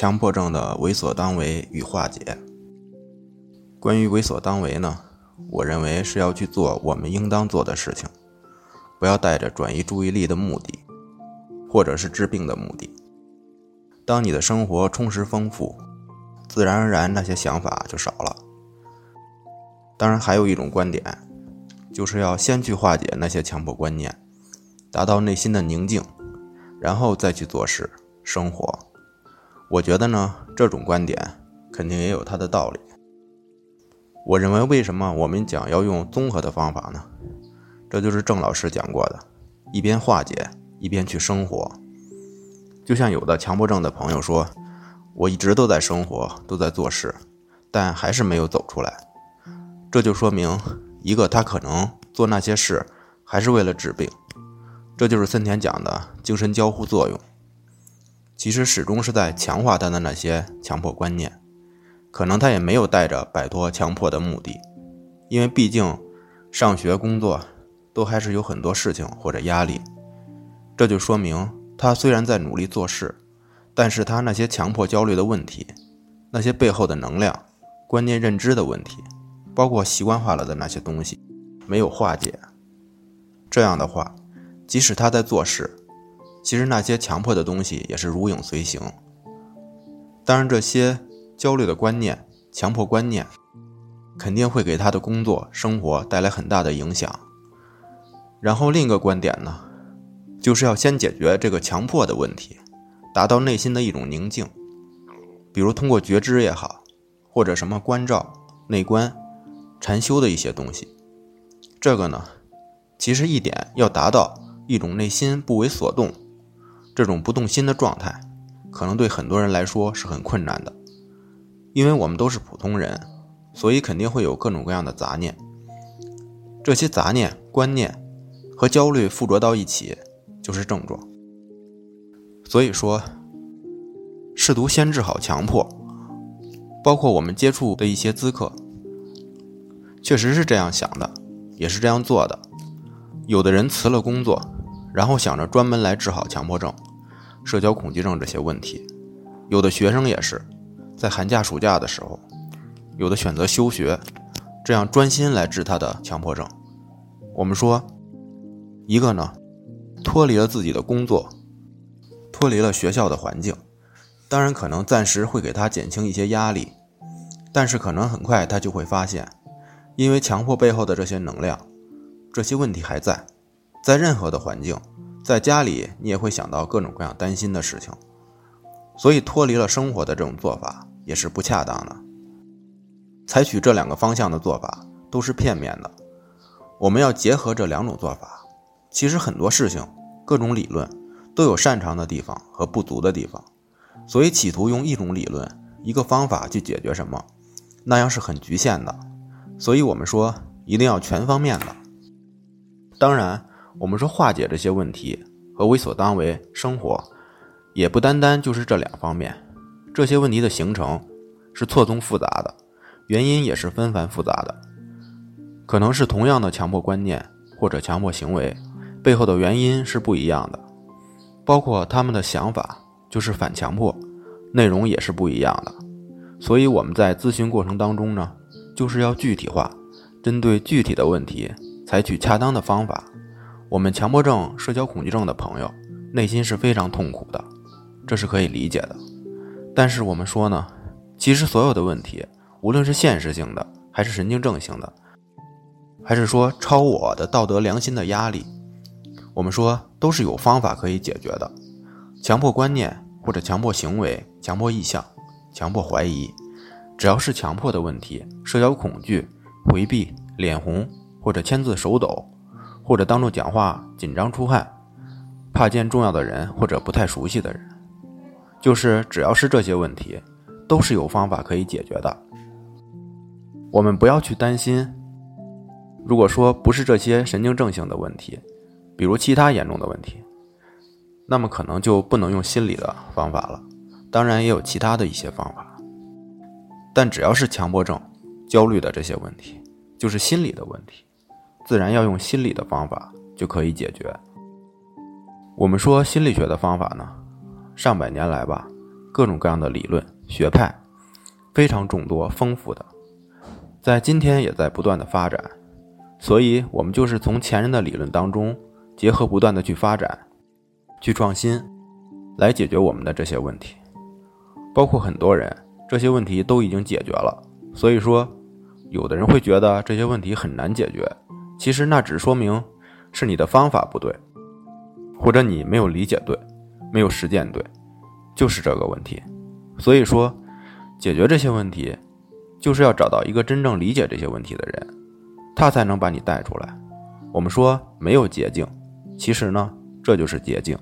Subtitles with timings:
[0.00, 2.38] 强迫症的为所当为与化解。
[3.78, 4.98] 关于为所当为呢，
[5.50, 8.08] 我认为是要去做我们应当做的事情，
[8.98, 10.72] 不要带着转移注意力的目的，
[11.68, 12.88] 或者是治病的目的。
[14.06, 15.76] 当你的生活充实丰富，
[16.48, 18.34] 自然而然那些想法就少了。
[19.98, 21.04] 当然，还有一种观点，
[21.92, 24.18] 就是要先去化解那些强迫观念，
[24.90, 26.02] 达到内心的宁静，
[26.80, 27.90] 然后再去做事
[28.24, 28.89] 生活。
[29.70, 31.16] 我觉得呢，这种观点
[31.72, 32.80] 肯定也有它的道理。
[34.26, 37.00] 我认为，为什么我们讲要用综合的方法呢？
[37.88, 39.20] 这就是郑老师讲过的，
[39.72, 41.70] 一边化解，一边去生活。
[42.84, 44.44] 就像有的强迫症的朋友说
[45.14, 47.14] ：“我一直都在生活，都在做事，
[47.70, 48.92] 但还是没有走出来。”
[49.88, 50.58] 这就说明，
[51.00, 52.84] 一个他可能做那些事
[53.24, 54.10] 还是为了治病，
[54.96, 57.16] 这就是森田讲的精神交互作用。
[58.40, 61.30] 其实始终是在强化他的那些强迫观念，
[62.10, 64.58] 可能他也没有带着摆脱强迫的目的，
[65.28, 65.94] 因为毕竟
[66.50, 67.38] 上学、工作
[67.92, 69.78] 都还是有很多事情或者压力。
[70.74, 71.46] 这就说明
[71.76, 73.14] 他虽然在努力做事，
[73.74, 75.66] 但是他那些强迫焦虑的问题，
[76.30, 77.38] 那些背后的能量、
[77.86, 79.04] 观念认知的问题，
[79.54, 81.20] 包括习惯化了的那些东西，
[81.66, 82.40] 没有化解。
[83.50, 84.14] 这样的话，
[84.66, 85.76] 即使他在做事。
[86.42, 88.80] 其实那些强迫的东西也是如影随形。
[90.24, 90.98] 当然，这些
[91.36, 93.26] 焦虑的观念、强迫观念，
[94.18, 97.18] 肯定会给他的工作、生活带来很大的影响。
[98.40, 99.60] 然后另一个观点呢，
[100.40, 102.56] 就是要先解决这个强迫的问题，
[103.12, 104.46] 达到内心的一种宁静。
[105.52, 106.84] 比如通过觉知也好，
[107.28, 108.32] 或者什么关照、
[108.68, 109.12] 内观、
[109.80, 110.88] 禅修的一些东西。
[111.80, 112.24] 这个呢，
[112.98, 114.34] 其实一点要达到
[114.66, 116.12] 一种内心不为所动。
[116.94, 118.20] 这种不动心的状态，
[118.70, 120.72] 可能对很多人来说是很困难的，
[121.72, 123.00] 因为我们都是普通人，
[123.54, 125.36] 所以肯定会有各种各样的杂念。
[126.62, 128.02] 这些杂念、观念
[128.56, 129.96] 和焦虑附着到一起，
[130.42, 131.00] 就是症状。
[132.44, 133.00] 所以说，
[134.34, 135.66] 试图先治好强迫，
[136.84, 138.52] 包括我们接触的一些咨客，
[140.02, 141.10] 确实是这样想的，
[141.56, 142.38] 也是这样做的。
[143.26, 144.40] 有的人辞了工作，
[144.92, 146.72] 然后想着专门来治好强迫症。
[147.44, 148.86] 社交恐惧症这些问题，
[149.48, 150.40] 有的学生也是
[150.96, 152.20] 在寒假、暑假的时候，
[152.98, 153.98] 有的选择休学，
[154.64, 156.46] 这样专心来治他的强迫症。
[157.34, 157.82] 我们说，
[158.86, 159.32] 一个呢，
[160.04, 161.30] 脱离了自己的工作，
[162.30, 163.54] 脱离了学校的环境，
[164.28, 166.68] 当然可能暂时会给他减轻一些压力，
[167.52, 169.26] 但是可能很快他就会发现，
[169.96, 171.58] 因为强迫背后的这些能量，
[172.34, 173.26] 这些问题还在，
[173.82, 174.76] 在任何的环境。
[175.22, 177.92] 在家里，你也会想到各种各样担心的事情，
[178.96, 181.94] 所以脱离了生活的这种做法也是不恰当的。
[183.26, 185.90] 采取这两个方向的做法都是片面的，
[186.80, 188.40] 我们要结合这两种做法。
[188.90, 189.86] 其实很多事情、
[190.24, 190.88] 各种理论
[191.36, 193.44] 都有擅长的地方和不足的地方，
[194.06, 195.46] 所以企图用一种理论、
[195.82, 197.22] 一个方法去解决什么，
[197.84, 198.98] 那样是很局限的。
[199.58, 201.66] 所以我们说一定要全方面的。
[202.98, 203.44] 当然。
[203.80, 205.18] 我们说化解这些问题
[205.54, 207.02] 和为所当为生活，
[207.72, 209.34] 也不单单就是这两方面。
[209.94, 211.00] 这些问题的形成
[211.54, 212.54] 是错综复杂的，
[213.06, 214.54] 原因也是纷繁复杂的。
[215.64, 217.24] 可能是同样的强迫观念
[217.56, 218.54] 或者强迫行为，
[219.02, 220.60] 背后的原因是不一样的。
[221.46, 222.76] 包括他们的想法
[223.08, 223.96] 就是反强迫，
[224.52, 225.74] 内容也是不一样的。
[226.38, 228.30] 所以我们在咨询过程当中呢，
[228.76, 229.70] 就是要具体化，
[230.22, 231.50] 针对具体的问题，
[231.86, 233.02] 采取恰当的方法。
[233.70, 235.72] 我们强迫症、社交恐惧症的朋友，
[236.12, 237.42] 内心是非常痛苦的，
[238.04, 238.96] 这是可以理解的。
[239.76, 240.66] 但是我们说呢，
[241.16, 242.26] 其实所有的问题，
[242.62, 244.92] 无论是现实性的，还是神经症性的，
[246.02, 248.44] 还是说超我的道德良心的压力，
[249.34, 251.48] 我们说都是有方法可以解决的。
[252.20, 255.04] 强迫观念或者强迫行为、强迫意向、
[255.54, 256.28] 强迫怀疑，
[256.98, 259.28] 只要是强迫的问题，社交恐惧、
[259.66, 260.84] 回避、脸红
[261.20, 262.26] 或者签字手抖。
[262.90, 264.68] 或者当众讲话紧张出汗，
[265.52, 267.60] 怕见重要的人或者不太熟悉的人，
[268.60, 270.20] 就是只要是这些问题，
[270.66, 272.22] 都是有方法可以解决的。
[273.70, 274.84] 我们不要去担心。
[276.04, 278.36] 如果说不是这些神经症性的问题，
[278.96, 280.16] 比如其他严重的问题，
[281.28, 283.62] 那么可能就不能用心理的方法了。
[284.10, 285.76] 当然也有其他的一些方法，
[286.92, 287.96] 但只要是强迫症、
[288.48, 289.62] 焦虑的这些问题，
[289.96, 291.04] 就是心理的问题。
[291.70, 294.12] 自然要用心理的方法就可以解决。
[295.56, 297.08] 我们说心理学的方法呢，
[297.76, 298.66] 上百年来吧，
[299.12, 300.74] 各种各样的理论学派，
[301.54, 302.84] 非常众多丰富的，
[303.80, 305.40] 在今天也在不断的发展。
[306.18, 308.52] 所以，我们就是从前人的理论当中，
[308.96, 310.18] 结合不断的去发展，
[311.00, 311.62] 去创新，
[312.36, 313.76] 来解决我们的这些问题。
[314.74, 315.56] 包括很多人，
[315.88, 317.40] 这些问题都已经解决了。
[317.72, 318.28] 所以说，
[318.88, 321.08] 有的人会觉得这些问题很难解决，
[321.60, 322.64] 其实那只说明
[323.12, 324.10] 是你的方法不对，
[325.18, 326.34] 或者你没有理解对，
[326.90, 327.62] 没有实践对。
[328.34, 329.22] 就是这个问题，
[329.76, 330.34] 所以说，
[330.98, 331.94] 解决这些问题，
[332.58, 334.94] 就是要找到一个真正理解这些问题的人，
[335.54, 336.74] 他才能把你带出来。
[337.30, 338.66] 我们说没有捷径，
[339.18, 339.70] 其实呢，
[340.02, 340.78] 这就是捷径。